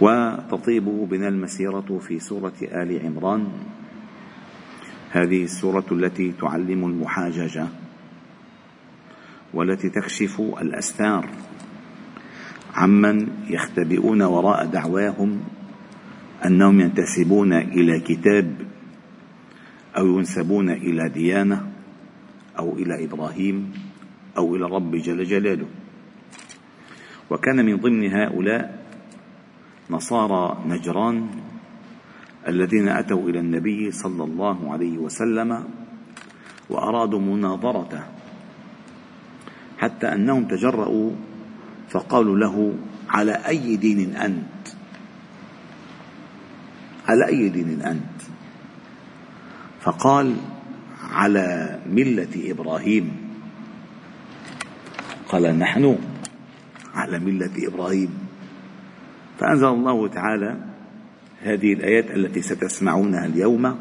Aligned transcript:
وتطيب 0.00 0.84
بنا 0.84 1.28
المسيرة 1.28 2.00
في 2.08 2.18
سورة 2.18 2.52
آل 2.62 3.00
عمران. 3.06 3.48
هذه 5.10 5.44
السورة 5.44 5.84
التي 5.92 6.32
تعلم 6.32 6.84
المحاججه 6.84 7.66
والتي 9.54 9.88
تكشف 9.88 10.40
الأستار 10.40 11.28
عمن 12.74 13.28
يختبئون 13.48 14.22
وراء 14.22 14.66
دعواهم 14.66 15.40
أنهم 16.46 16.80
ينتسبون 16.80 17.52
إلى 17.52 18.00
كتاب 18.00 18.56
أو 19.96 20.18
ينسبون 20.18 20.70
إلى 20.70 21.08
ديانة 21.08 21.72
أو 22.58 22.76
إلى 22.76 23.04
إبراهيم 23.04 23.72
أو 24.38 24.56
إلى 24.56 24.66
الرب 24.66 24.96
جل 24.96 25.24
جلاله. 25.24 25.66
وكان 27.30 27.66
من 27.66 27.76
ضمن 27.76 28.12
هؤلاء 28.12 28.85
نصارى 29.90 30.58
نجران 30.66 31.26
الذين 32.48 32.88
أتوا 32.88 33.28
إلى 33.28 33.38
النبي 33.40 33.90
صلى 33.90 34.24
الله 34.24 34.72
عليه 34.72 34.98
وسلم 34.98 35.64
وأرادوا 36.70 37.20
مناظرته 37.20 38.02
حتى 39.78 40.06
أنهم 40.14 40.44
تجرأوا 40.44 41.10
فقالوا 41.88 42.38
له 42.38 42.74
على 43.08 43.32
أي 43.32 43.76
دين 43.76 44.16
أنت؟ 44.16 44.64
على 47.08 47.26
أي 47.26 47.48
دين 47.48 47.82
أنت؟ 47.82 48.20
فقال 49.80 50.36
على 51.02 51.78
ملة 51.86 52.50
إبراهيم. 52.50 53.16
قال 55.28 55.58
نحن 55.58 55.98
على 56.94 57.18
ملة 57.18 57.54
إبراهيم. 57.56 58.25
فأنزل 59.38 59.66
الله 59.66 60.08
تعالى 60.08 60.56
هذه 61.42 61.72
الآيات 61.72 62.10
التي 62.10 62.42
ستسمعونها 62.42 63.26
اليوم 63.26 63.78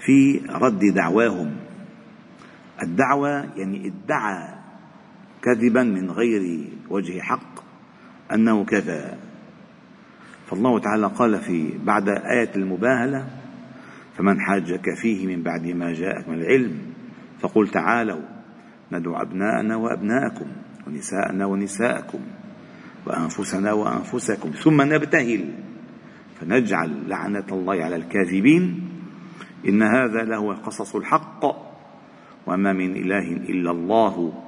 في 0.00 0.40
رد 0.50 0.80
دعواهم. 0.94 1.56
الدعوة 2.82 3.58
يعني 3.58 3.86
ادعى 3.86 4.54
كذبا 5.42 5.82
من 5.82 6.10
غير 6.10 6.68
وجه 6.90 7.20
حق 7.20 7.64
أنه 8.32 8.64
كذا. 8.64 9.18
فالله 10.50 10.78
تعالى 10.78 11.06
قال 11.06 11.38
في 11.38 11.78
بعد 11.84 12.08
آية 12.08 12.50
المباهلة 12.56 13.26
فمن 14.16 14.40
حاجك 14.40 14.94
فيه 14.94 15.26
من 15.26 15.42
بعد 15.42 15.66
ما 15.66 15.92
جاءك 15.92 16.28
من 16.28 16.34
العلم 16.34 16.78
فقل 17.40 17.68
تعالوا 17.68 18.22
ندعو 18.92 19.16
أبناءنا 19.16 19.76
وأبناءكم 19.76 20.46
ونساءنا 20.86 21.46
ونساءكم. 21.46 22.20
وأنفسنا 23.06 23.72
وأنفسكم. 23.72 24.50
ثم 24.50 24.82
نبتهل 24.82 25.54
فنجعل 26.40 27.08
لعنة 27.08 27.44
الله 27.52 27.84
على 27.84 27.96
الكاذبين. 27.96 28.88
إن 29.68 29.82
هذا 29.82 30.22
لهو 30.22 30.52
قصص 30.52 30.96
الحق. 30.96 31.44
وما 32.46 32.72
من 32.72 32.96
إله 32.96 33.32
إلا 33.32 33.70
الله. 33.70 34.42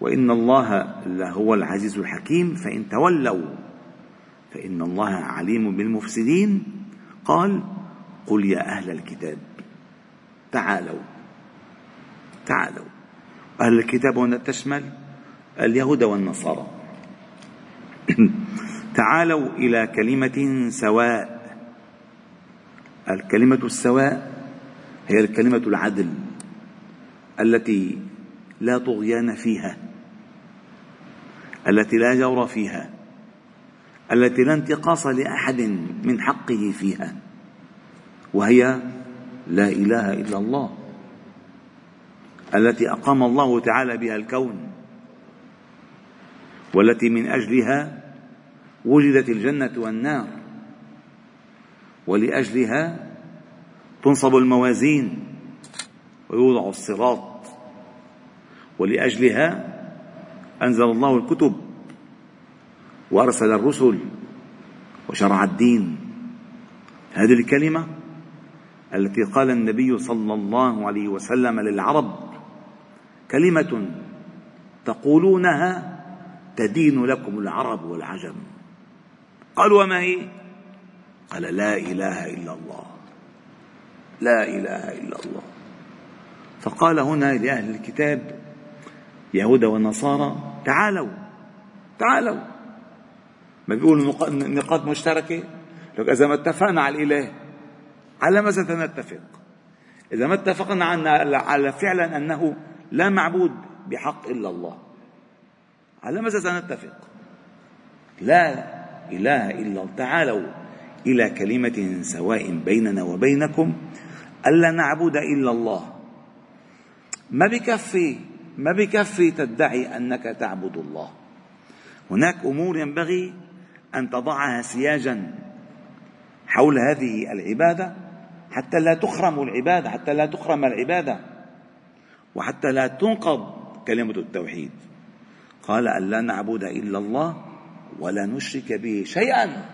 وإن 0.00 0.30
الله 0.30 0.94
لهو 1.06 1.54
العزيز 1.54 1.98
الحكيم. 1.98 2.54
فإن 2.54 2.88
تولوا 2.88 3.54
فإن 4.54 4.82
الله 4.82 5.14
عليم 5.14 5.76
بالمفسدين. 5.76 6.62
قال 7.24 7.62
قل 8.26 8.44
يا 8.44 8.60
أهل 8.60 8.90
الكتاب 8.90 9.38
تعالوا 10.52 11.00
تعالوا. 12.46 12.84
أهل 13.60 13.78
الكتاب 13.78 14.18
هنا 14.18 14.36
تشمل 14.36 14.82
اليهود 15.60 16.02
والنصارى. 16.02 16.81
تعالوا 18.96 19.48
إلى 19.48 19.86
كلمة 19.86 20.68
سواء. 20.70 21.42
الكلمة 23.10 23.58
السواء 23.64 24.32
هي 25.08 25.20
الكلمة 25.20 25.62
العدل 25.66 26.08
التي 27.40 27.98
لا 28.60 28.78
طغيان 28.78 29.34
فيها 29.34 29.76
التي 31.68 31.96
لا 31.96 32.14
جور 32.14 32.46
فيها 32.46 32.90
التي 34.12 34.42
لا 34.42 34.54
انتقاص 34.54 35.06
لأحد 35.06 35.60
من 36.04 36.20
حقه 36.20 36.72
فيها 36.78 37.16
وهي 38.34 38.80
لا 39.46 39.68
إله 39.68 40.12
إلا 40.12 40.38
الله 40.38 40.78
التي 42.54 42.90
أقام 42.90 43.22
الله 43.22 43.60
تعالى 43.60 43.96
بها 43.96 44.16
الكون. 44.16 44.71
والتي 46.74 47.08
من 47.08 47.26
أجلها 47.26 48.02
وجدت 48.84 49.28
الجنة 49.28 49.72
والنار 49.76 50.28
ولأجلها 52.06 53.10
تنصب 54.02 54.36
الموازين 54.36 55.24
ويوضع 56.28 56.68
الصراط 56.68 57.46
ولأجلها 58.78 59.72
أنزل 60.62 60.84
الله 60.84 61.16
الكتب 61.16 61.56
وأرسل 63.10 63.52
الرسل 63.52 63.98
وشرع 65.08 65.44
الدين. 65.44 65.96
هذه 67.12 67.32
الكلمة 67.32 67.86
التي 68.94 69.22
قال 69.22 69.50
النبي 69.50 69.98
صلى 69.98 70.34
الله 70.34 70.86
عليه 70.86 71.08
وسلم 71.08 71.60
للعرب 71.60 72.18
كلمة 73.30 73.90
تقولونها 74.84 75.91
تدين 76.56 77.04
لكم 77.04 77.38
العرب 77.38 77.84
والعجم. 77.84 78.34
قالوا 79.56 79.84
وما 79.84 80.00
هي؟ 80.00 80.28
قال 81.30 81.42
لا 81.42 81.76
إله 81.76 82.26
إلا 82.26 82.52
الله. 82.52 82.84
لا 84.20 84.44
إله 84.44 84.92
إلا 84.98 85.16
الله. 85.24 85.42
فقال 86.60 86.98
هنا 86.98 87.32
لأهل 87.32 87.70
الكتاب 87.70 88.40
يهود 89.34 89.64
ونصارى 89.64 90.36
تعالوا 90.64 91.10
تعالوا. 91.98 92.40
ما 93.68 93.74
بيقولوا 93.74 94.14
نقاط 94.30 94.84
مشتركة؟ 94.84 95.44
لك 95.98 96.08
إذا 96.08 96.26
ما 96.26 96.34
اتفقنا 96.34 96.82
على 96.82 97.02
الإله 97.02 97.32
على 98.22 98.42
ماذا 98.42 98.64
سنتفق. 98.64 99.20
إذا 100.12 100.26
ما 100.26 100.34
اتفقنا 100.34 100.84
على 101.38 101.72
فعلا 101.72 102.16
أنه 102.16 102.56
لا 102.92 103.08
معبود 103.08 103.52
بحق 103.86 104.28
إلا 104.28 104.50
الله. 104.50 104.78
على 106.02 106.20
ماذا 106.20 106.40
سنتفق؟ 106.40 106.96
لا 108.20 108.48
إله 109.12 109.50
إلا 109.50 109.82
الله. 109.82 109.88
تعالوا 109.96 110.46
إلى 111.06 111.30
كلمة 111.30 112.02
سواء 112.02 112.50
بيننا 112.50 113.02
وبينكم 113.02 113.72
ألا 114.46 114.70
نعبد 114.70 115.16
إلا 115.16 115.50
الله. 115.50 115.94
ما 117.30 117.46
بكفي 117.46 118.16
ما 118.58 118.72
بكفي 118.72 119.30
تدعي 119.30 119.96
أنك 119.96 120.22
تعبد 120.22 120.76
الله. 120.76 121.10
هناك 122.10 122.44
أمور 122.44 122.78
ينبغي 122.78 123.34
أن 123.94 124.10
تضعها 124.10 124.62
سياجا 124.62 125.34
حول 126.46 126.78
هذه 126.78 127.32
العبادة 127.32 127.96
حتى 128.50 128.80
لا 128.80 128.94
تخرم 128.94 129.42
العبادة 129.42 129.90
حتى 129.90 130.14
لا 130.14 130.26
تخرم 130.26 130.64
العبادة 130.64 131.20
وحتى 132.34 132.72
لا 132.72 132.86
تنقض 132.86 133.40
كلمة 133.86 134.16
التوحيد. 134.16 134.70
قال 135.62 135.88
أن 135.88 136.10
لا 136.10 136.20
نعبد 136.20 136.64
إلا 136.64 136.98
الله 136.98 137.36
ولا 137.98 138.26
نشرك 138.26 138.72
به 138.72 139.04
شيئا. 139.06 139.64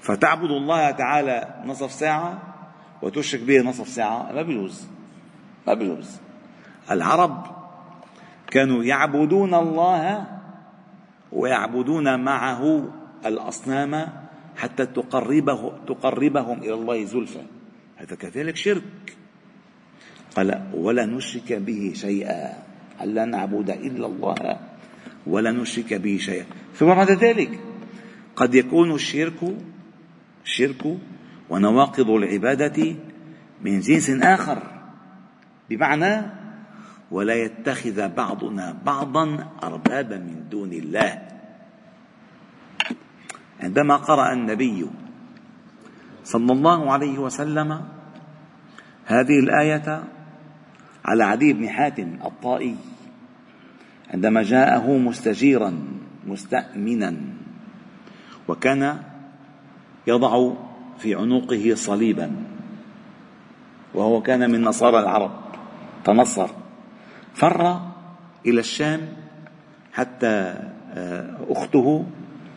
فتعبد 0.00 0.50
الله 0.50 0.90
تعالى 0.90 1.62
نصف 1.64 1.92
ساعة 1.92 2.42
وتشرك 3.02 3.42
به 3.42 3.62
نصف 3.62 3.88
ساعة. 3.88 4.32
ما 4.32 4.42
بيجوز 4.42 4.86
ما 5.66 5.74
بيجوز 5.74 6.20
العرب 6.90 7.46
كانوا 8.50 8.84
يعبدون 8.84 9.54
الله 9.54 10.26
ويعبدون 11.32 12.20
معه 12.24 12.92
الأصنام 13.26 14.08
حتى 14.56 14.86
تقربه 14.86 15.72
تقربهم 15.86 16.58
إلى 16.58 16.74
الله 16.74 17.04
زلفى. 17.04 17.42
هذا 17.96 18.16
كذلك 18.16 18.56
شرك. 18.56 19.16
قال 20.36 20.70
ولا 20.74 21.06
نشرك 21.06 21.52
به 21.52 21.92
شيئا. 21.94 22.67
الا 23.02 23.24
نعبد 23.24 23.70
إلا 23.70 24.06
الله 24.06 24.58
ولا 25.26 25.50
نشرك 25.52 25.94
به 25.94 26.16
شيئا. 26.16 26.46
ثم 26.74 26.86
بعد 26.86 27.10
ذلك 27.10 27.60
قد 28.36 28.54
يكون 28.54 28.94
الشرك 28.94 29.40
الشرك 30.44 30.82
ونواقض 31.50 32.10
العبادة 32.10 32.96
من 33.62 33.80
جنس 33.80 34.10
آخر 34.10 34.62
بمعنى 35.70 36.26
ولا 37.10 37.34
يتخذ 37.34 38.08
بعضنا 38.08 38.76
بعضا 38.84 39.46
أربابا 39.62 40.16
من 40.16 40.48
دون 40.50 40.72
الله. 40.72 41.28
عندما 43.60 43.96
قرأ 43.96 44.32
النبي 44.32 44.86
صلى 46.24 46.52
الله 46.52 46.92
عليه 46.92 47.18
وسلم 47.18 47.82
هذه 49.04 49.38
الآية 49.40 50.04
على 51.04 51.24
عدي 51.24 51.52
بن 51.52 51.68
حاتم 51.68 52.18
الطائي 52.24 52.76
عندما 54.14 54.42
جاءه 54.42 54.98
مستجيرا 54.98 55.78
مستأمنا 56.26 57.16
وكان 58.48 58.98
يضع 60.06 60.52
في 60.98 61.14
عنقه 61.14 61.74
صليبا 61.74 62.32
وهو 63.94 64.22
كان 64.22 64.50
من 64.50 64.62
نصارى 64.62 64.98
العرب 64.98 65.30
تنصر 66.04 66.48
فر 67.34 67.80
إلى 68.46 68.60
الشام 68.60 69.00
حتى 69.92 70.54
آه، 70.94 71.38
أخته 71.48 72.04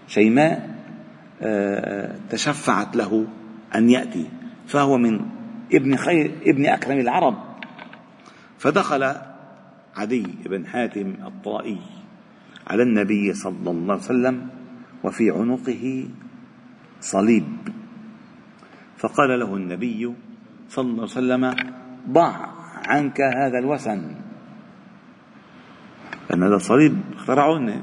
شيماء 0.08 0.70
آه، 1.42 2.16
تشفعت 2.30 2.96
له 2.96 3.28
أن 3.76 3.90
يأتي 3.90 4.26
فهو 4.68 4.98
من 4.98 5.22
ابن 5.74 5.96
خير 5.96 6.32
ابن 6.46 6.66
أكرم 6.66 7.00
العرب. 7.00 7.38
فدخل 8.62 9.16
عدي 9.96 10.28
بن 10.46 10.68
حاتم 10.68 11.14
الطائي 11.26 11.82
على 12.68 12.84
النبي 12.84 13.34
صلى 13.34 13.72
الله 13.72 13.94
عليه 13.94 14.04
وسلم 14.04 14.48
وفي 15.04 15.32
عنقه 15.32 16.08
صليب. 17.02 17.48
فقال 18.98 19.40
له 19.40 19.56
النبي 19.56 20.14
صلى 20.70 20.86
الله 20.86 21.02
عليه 21.02 21.18
وسلم 21.18 21.56
ضع 22.10 22.36
عنك 22.86 23.22
هذا 23.22 23.60
الوثن. 23.60 24.16
لأن 26.30 26.44
هذا 26.44 26.56
الصليب 26.56 27.02
اخترعوه. 27.16 27.82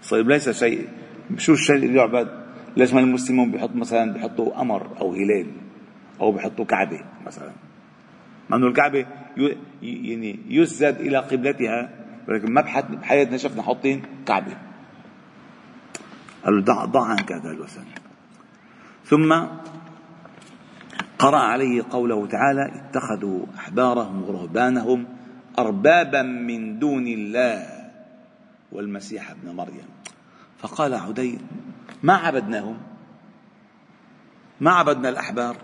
الصليب 0.00 0.28
ليس 0.28 0.48
شيء 0.48 0.88
شو 1.36 1.52
الشيء 1.52 1.76
اللي 1.76 1.98
يعبد؟ 1.98 2.28
ليش 2.76 2.94
ما 2.94 3.00
المسلمون 3.00 3.50
بيحط 3.50 3.74
مثلا 3.74 4.12
بيحطوا 4.12 4.58
قمر 4.58 5.00
أو 5.00 5.12
هلال 5.12 5.46
أو 6.20 6.32
بيحطوا 6.32 6.64
كعبة 6.64 7.00
مثلا. 7.26 7.69
مع 8.50 8.56
أنه 8.56 8.66
الكعبة 8.66 9.06
يعني 9.82 10.38
يسجد 10.48 10.94
إلى 10.94 11.18
قبلتها 11.18 11.90
ولكن 12.28 12.52
ما 12.52 12.60
بحياتنا 12.90 13.36
شفنا 13.36 13.62
حاطين 13.62 14.02
كعبة. 14.26 14.56
قال 16.44 16.54
له 16.56 16.62
ضع 16.62 16.84
ضع 16.84 17.04
عنك 17.04 17.32
هذا 17.32 17.50
الوثن 17.50 17.84
ثم 19.04 19.46
قرأ 21.18 21.38
عليه 21.38 21.82
قوله 21.90 22.26
تعالى 22.26 22.70
اتخذوا 22.74 23.46
أحبارهم 23.58 24.22
ورهبانهم 24.22 25.06
أربابا 25.58 26.22
من 26.22 26.78
دون 26.78 27.06
الله 27.06 27.66
والمسيح 28.72 29.30
ابن 29.30 29.56
مريم. 29.56 29.88
فقال 30.58 30.94
عدي 30.94 31.38
ما 32.02 32.14
عبدناهم؟ 32.14 32.76
ما 34.60 34.70
عبدنا 34.70 35.08
الأحبار 35.08 35.56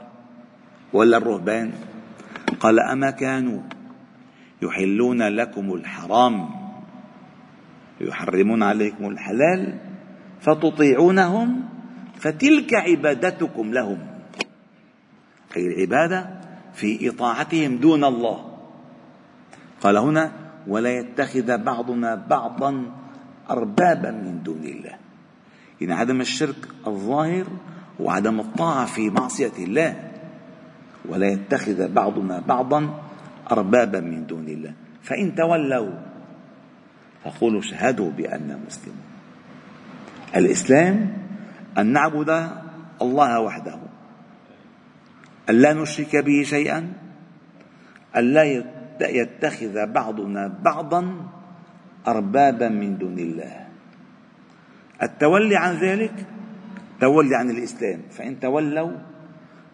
ولا 0.92 1.16
الرهبان؟ 1.16 1.72
قال 2.66 2.80
أما 2.80 3.10
كانوا 3.10 3.62
يحلون 4.62 5.22
لكم 5.22 5.74
الحرام 5.74 6.48
يحرمون 8.00 8.62
عليكم 8.62 9.06
الحلال 9.06 9.78
فتطيعونهم 10.40 11.64
فتلك 12.16 12.74
عبادتكم 12.74 13.72
لهم 13.72 13.98
أي 15.56 15.66
العبادة 15.66 16.40
في 16.74 17.08
إطاعتهم 17.08 17.76
دون 17.76 18.04
الله. 18.04 18.58
قال 19.80 19.96
هنا 19.96 20.32
ولا 20.66 20.98
يتخذ 20.98 21.58
بعضنا 21.58 22.14
بعضا 22.14 22.92
أربابا 23.50 24.10
من 24.10 24.42
دون 24.42 24.64
الله. 24.64 24.96
يعني 25.80 25.94
عدم 25.94 26.20
الشرك 26.20 26.68
الظاهر 26.86 27.46
وعدم 28.00 28.40
الطاعة 28.40 28.86
في 28.86 29.10
معصية 29.10 29.52
الله 29.58 30.05
ولا 31.08 31.26
يتخذ 31.26 31.88
بعضنا 31.92 32.40
بعضا 32.40 33.02
أربابا 33.50 34.00
من 34.00 34.26
دون 34.26 34.48
الله. 34.48 34.72
فإن 35.02 35.34
تولوا 35.34 35.92
فقولوا 37.24 37.60
اشهدوا 37.60 38.10
بأننا 38.10 38.58
مسلمون. 38.66 39.06
الإسلام 40.36 41.12
أن 41.78 41.86
نعبد 41.92 42.50
الله 43.02 43.40
وحده 43.40 43.78
أن 45.50 45.54
لا 45.54 45.72
نشرك 45.72 46.16
به 46.16 46.42
شيئا 46.42 46.92
أن 48.16 48.24
لا 48.32 48.44
يتخذ 49.00 49.86
بعضنا 49.86 50.58
بعضا 50.62 51.02
أربابا 52.08 52.68
من 52.68 52.98
دون 52.98 53.18
الله. 53.18 53.66
التولي 55.02 55.56
عن 55.56 55.74
ذلك 55.74 56.26
تولي 57.00 57.36
عن 57.36 57.50
الإسلام. 57.50 58.00
فإن 58.10 58.40
تولوا 58.40 58.92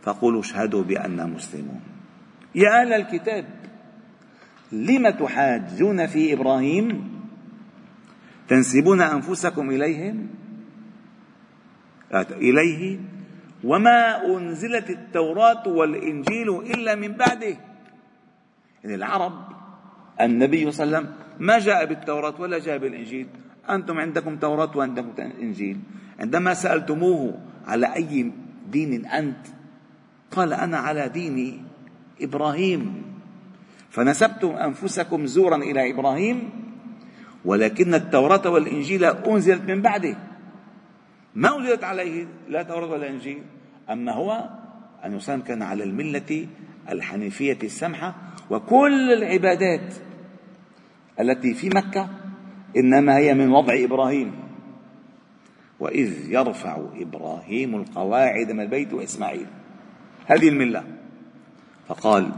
فقولوا 0.02 0.40
اشهدوا 0.40 0.82
بأننا 0.82 1.26
مسلمون. 1.26 1.80
يا 2.54 2.80
أهل 2.80 2.92
الكتاب 2.92 3.44
لم 4.72 5.08
تحاجون 5.10 6.06
في 6.06 6.32
إبراهيم؟ 6.32 7.12
تنسبون 8.48 9.00
أنفسكم 9.00 9.70
إليهم؟ 9.70 10.28
إليه. 12.30 12.98
وما 13.64 14.26
أنزلت 14.26 14.90
التوراة 14.90 15.68
والإنجيل 15.68 16.48
إلا 16.50 16.94
من 16.94 17.12
بعده. 17.12 17.56
يعني 18.84 18.94
العرب 18.94 19.32
النبي 20.20 20.70
صلى 20.70 20.84
الله 20.86 20.96
عليه 20.96 21.06
وسلم 21.06 21.14
ما 21.38 21.58
جاء 21.58 21.86
بالتوراة 21.86 22.40
ولا 22.40 22.58
جاء 22.58 22.78
بالإنجيل. 22.78 23.26
أنتم 23.70 23.98
عندكم 23.98 24.36
توراة 24.36 24.76
وعندكم 24.76 25.12
إنجيل. 25.42 25.78
عندما 26.20 26.54
سألتموه 26.54 27.38
على 27.66 27.94
أي 27.94 28.32
دين 28.70 29.06
أنت 29.06 29.46
قال 30.32 30.52
أنا 30.52 30.78
على 30.78 31.08
دين 31.08 31.64
إبراهيم 32.20 33.02
فنسبتم 33.90 34.48
أنفسكم 34.48 35.26
زورا 35.26 35.56
إلى 35.56 35.90
إبراهيم 35.90 36.50
ولكن 37.44 37.94
التوراة 37.94 38.50
والإنجيل 38.50 39.04
أنزلت 39.04 39.62
من 39.62 39.82
بعده. 39.82 40.16
ما 41.34 41.56
أنزلت 41.56 41.84
عليه 41.84 42.26
لا 42.48 42.62
توراة 42.62 42.86
ولا 42.90 43.10
إنجيل 43.10 43.42
أما 43.90 44.12
هو 44.12 44.48
أن 45.04 45.14
وسلم 45.14 45.40
كان 45.40 45.62
على 45.62 45.84
الملة 45.84 46.46
الحنيفية 46.88 47.58
السمحة 47.62 48.14
وكل 48.50 49.12
العبادات 49.12 49.94
التي 51.20 51.54
في 51.54 51.68
مكة 51.68 52.08
إنما 52.76 53.16
هي 53.16 53.34
من 53.34 53.52
وضع 53.52 53.74
إبراهيم. 53.84 54.32
وإذ 55.80 56.30
يرفع 56.30 56.80
إبراهيم 56.94 57.76
القواعد 57.76 58.52
من 58.52 58.60
البيت 58.60 58.92
وإسماعيل. 58.92 59.46
هذه 60.26 60.48
الملة. 60.48 60.84
فقال 61.88 62.32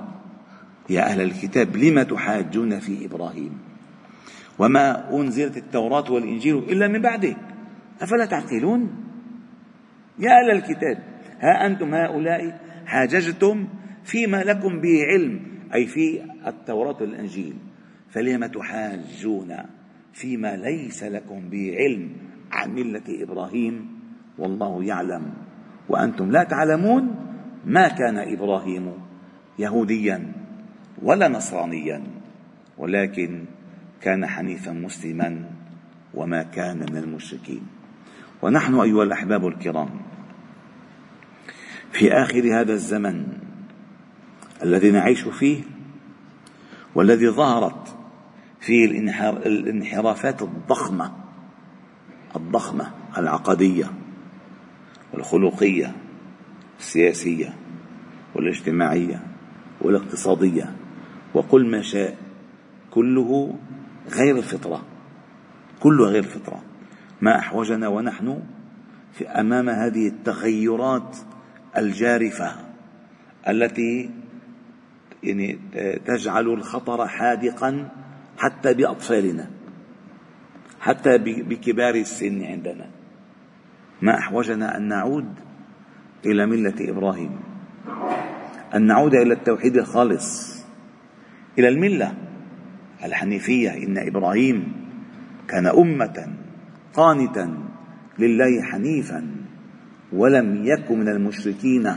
يا 0.90 1.02
أهل 1.02 1.20
الكتاب 1.20 1.76
لم 1.76 2.02
تحاجون 2.02 2.78
في 2.78 3.06
إبراهيم؟ 3.06 3.58
وما 4.58 5.10
أنزلت 5.20 5.56
التوراة 5.56 6.12
والإنجيل 6.12 6.58
إلا 6.58 6.88
من 6.88 7.02
بعده. 7.02 7.36
أفلا 8.00 8.24
تعقلون؟ 8.26 8.90
يا 10.18 10.30
أهل 10.30 10.50
الكتاب 10.50 10.98
ها 11.40 11.66
أنتم 11.66 11.94
هؤلاء 11.94 12.60
حاججتم 12.86 13.68
فيما 14.04 14.42
لكم 14.44 14.80
به 14.80 15.04
علم 15.04 15.40
أي 15.74 15.86
في 15.86 16.20
التوراة 16.46 16.96
والإنجيل. 17.00 17.54
فلم 18.10 18.46
تحاجون 18.46 19.56
فيما 20.12 20.56
ليس 20.56 21.04
لكم 21.04 21.48
به 21.50 21.76
علم 21.78 22.10
عن 22.52 22.74
ملة 22.74 23.22
إبراهيم؟ 23.22 23.98
والله 24.38 24.84
يعلم. 24.84 25.32
وأنتم 25.88 26.30
لا 26.30 26.44
تعلمون؟ 26.44 27.33
ما 27.66 27.88
كان 27.88 28.18
إبراهيم 28.18 28.92
يهوديا 29.58 30.32
ولا 31.02 31.28
نصرانيا 31.28 32.02
ولكن 32.78 33.44
كان 34.00 34.26
حنيفا 34.26 34.72
مسلما 34.72 35.50
وما 36.14 36.42
كان 36.42 36.78
من 36.78 36.96
المشركين. 36.96 37.66
ونحن 38.42 38.74
أيها 38.74 39.02
الأحباب 39.02 39.46
الكرام 39.46 39.90
في 41.92 42.12
آخر 42.12 42.60
هذا 42.60 42.72
الزمن 42.72 43.26
الذي 44.62 44.90
نعيش 44.90 45.20
فيه 45.28 45.62
والذي 46.94 47.28
ظهرت 47.28 47.96
فيه 48.60 48.84
الانحرافات 49.46 50.42
الضخمه 50.42 51.12
الضخمة 52.36 52.90
العقدية 53.18 53.90
والخلقيه 55.12 55.92
السياسيه 56.78 57.54
والاجتماعية 58.34 59.22
والاقتصادية 59.80 60.72
وقل 61.34 61.66
ما 61.66 61.82
شاء 61.82 62.16
كله 62.90 63.54
غير 64.14 64.36
الفطرة 64.36 64.84
كله 65.80 66.04
غير 66.04 66.24
الفطرة. 66.24 66.62
ما 67.20 67.38
أحوجنا 67.38 67.88
ونحن 67.88 68.42
في 69.12 69.28
أمام 69.28 69.68
هذه 69.68 70.08
التغيرات 70.08 71.16
الجارفة 71.76 72.56
التي 73.48 74.10
يعني 75.22 75.58
تجعل 76.06 76.48
الخطر 76.48 77.06
حادقا 77.06 77.88
حتى 78.38 78.74
بأطفالنا 78.74 79.50
حتى 80.80 81.18
بكبار 81.18 81.94
السن 81.94 82.42
عندنا. 82.44 82.90
ما 84.02 84.18
أحوجنا 84.18 84.76
أن 84.76 84.88
نعود 84.88 85.34
إلى 86.26 86.46
ملة 86.46 86.74
إبراهيم. 86.80 87.30
أن 88.74 88.86
نعود 88.86 89.14
إلى 89.14 89.34
التوحيد 89.34 89.76
الخالص. 89.76 90.54
إلى 91.58 91.68
الملة 91.68 92.14
الحنيفية. 93.04 93.70
إن 93.70 93.98
إبراهيم 93.98 94.72
كان 95.48 95.66
أمة 95.66 96.28
قانتا 96.94 97.58
لله 98.18 98.62
حنيفا 98.62 99.26
ولم 100.12 100.64
يكن 100.64 100.98
من 100.98 101.08
المشركين 101.08 101.92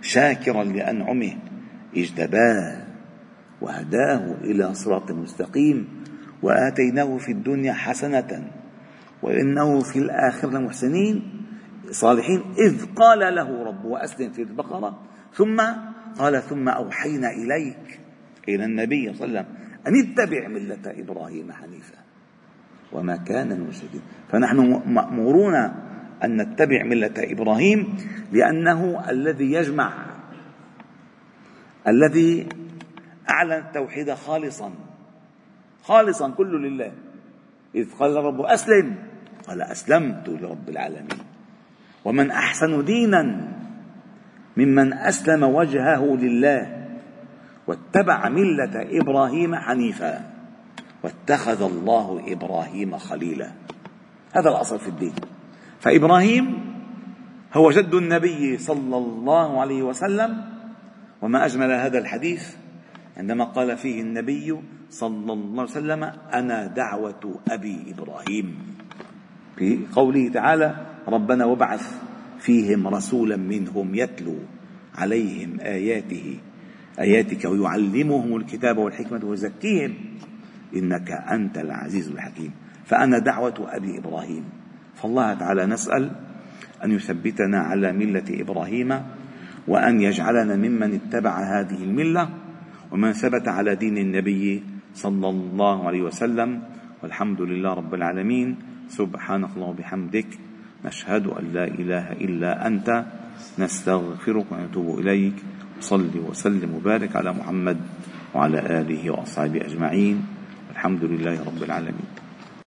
شاكرا 0.00 0.64
لأنعمه. 0.64 1.32
اجتباه 1.96 2.86
وهداه 3.60 4.34
إلى 4.44 4.74
صراط 4.74 5.12
مستقيم 5.12 5.88
وآتيناه 6.42 7.16
في 7.18 7.32
الدنيا 7.32 7.72
حسنة 7.72 8.50
وإنه 9.22 9.80
في 9.80 9.98
الآخرة 9.98 10.50
لمحسنين. 10.50 11.39
صالحين 11.90 12.42
إذ 12.58 12.94
قال 12.94 13.34
له 13.34 13.64
ربه 13.64 14.04
أسلم 14.04 14.30
في 14.32 14.42
البقرة 14.42 14.98
ثم 15.34 15.62
قال 16.18 16.42
ثم 16.42 16.68
أوحينا 16.68 17.30
إليك 17.30 18.00
إلى 18.48 18.64
النبي 18.64 19.14
صلى 19.14 19.26
الله 19.26 19.38
عليه 19.38 19.48
وسلم 19.48 19.60
أن 19.86 19.94
اتبع 20.00 20.48
ملة 20.48 20.84
إبراهيم 20.86 21.52
حنيفا 21.52 21.98
وما 22.92 23.16
كان 23.16 23.52
المشركين. 23.52 24.02
فنحن 24.32 24.82
مأمورون 24.86 25.54
أن 26.24 26.36
نتبع 26.36 26.82
ملة 26.82 27.14
إبراهيم 27.18 27.96
لأنه 28.32 29.10
الذي 29.10 29.52
يجمع 29.52 30.06
الذي 31.88 32.48
أعلن 33.30 33.52
التوحيد 33.52 34.14
خالصا 34.14 34.72
خالصا 35.82 36.30
كله 36.30 36.58
لله. 36.58 36.92
إذ 37.74 37.94
قال 37.98 38.16
الرب 38.16 38.40
أسلم 38.40 38.94
قال 39.48 39.62
أسلمت 39.62 40.28
لرب 40.28 40.68
العالمين. 40.68 41.29
ومن 42.04 42.30
أحسن 42.30 42.84
دينا 42.84 43.48
ممن 44.56 44.92
أسلم 44.92 45.42
وجهه 45.42 46.16
لله 46.16 46.86
واتبع 47.66 48.28
ملة 48.28 49.00
إبراهيم 49.00 49.54
حنيفا 49.54 50.30
واتخذ 51.02 51.62
الله 51.62 52.22
إبراهيم 52.28 52.96
خليلا. 52.98 53.50
هذا 54.32 54.48
الأصل 54.48 54.78
في 54.78 54.88
الدين. 54.88 55.12
فإبراهيم 55.80 56.74
هو 57.54 57.70
جد 57.70 57.94
النبي 57.94 58.58
صلى 58.58 58.96
الله 58.96 59.60
عليه 59.60 59.82
وسلم. 59.82 60.44
وما 61.22 61.44
أجمل 61.46 61.72
هذا 61.72 61.98
الحديث 61.98 62.56
عندما 63.16 63.44
قال 63.44 63.76
فيه 63.76 64.00
النبي 64.02 64.60
صلى 64.90 65.32
الله 65.32 65.62
عليه 65.62 65.72
وسلم 65.72 66.02
أنا 66.34 66.66
دعوة 66.66 67.40
أبي 67.50 67.94
إبراهيم. 67.94 68.58
في 69.56 69.78
قوله 69.92 70.28
تعالى 70.28 70.89
ربنا 71.08 71.44
وابعث 71.44 71.84
فيهم 72.38 72.88
رسولا 72.88 73.36
منهم 73.36 73.94
يتلو 73.94 74.36
عليهم 74.94 75.60
آياته 75.60 76.38
آياتك 77.00 77.44
ويعلمهم 77.44 78.36
الكتاب 78.36 78.78
والحكمة 78.78 79.24
ويزكيهم. 79.24 79.94
إنك 80.76 81.10
أنت 81.10 81.58
العزيز 81.58 82.08
الحكيم. 82.08 82.50
فأنا 82.84 83.18
دعوة 83.18 83.54
أبي 83.58 83.98
إبراهيم. 83.98 84.44
فالله 84.94 85.34
تعالى 85.34 85.66
نسأل 85.66 86.10
أن 86.84 86.90
يثبتنا 86.92 87.58
على 87.58 87.92
ملة 87.92 88.24
إبراهيم 88.30 89.02
وأن 89.68 90.00
يجعلنا 90.00 90.56
ممن 90.56 90.94
اتبع 90.94 91.60
هذه 91.60 91.84
الملة 91.84 92.28
ومن 92.92 93.12
ثبت 93.12 93.48
على 93.48 93.74
دين 93.74 93.98
النبي 93.98 94.62
صلى 94.94 95.28
الله 95.28 95.86
عليه 95.86 96.02
وسلم. 96.02 96.62
والحمد 97.02 97.40
لله 97.40 97.74
رب 97.74 97.94
العالمين. 97.94 98.56
سبحانك 98.88 99.50
اللهم 99.56 99.70
وبحمدك. 99.70 100.49
نشهد 100.84 101.26
أن 101.26 101.44
لا 101.52 101.64
إله 101.64 102.12
إلا 102.12 102.66
أنت 102.66 103.04
نستغفرك 103.58 104.52
ونتوب 104.52 104.98
إليك. 104.98 105.36
صل 105.80 106.12
وسلم 106.28 106.74
وبارك 106.74 107.16
على 107.16 107.32
محمد 107.32 107.78
وعلى 108.34 108.58
آله 108.80 109.10
وأصحابه 109.10 109.60
أجمعين. 109.64 110.16
الحمد 110.70 111.04
لله 111.04 111.44
رب 111.44 111.62
العالمين. 111.62 112.19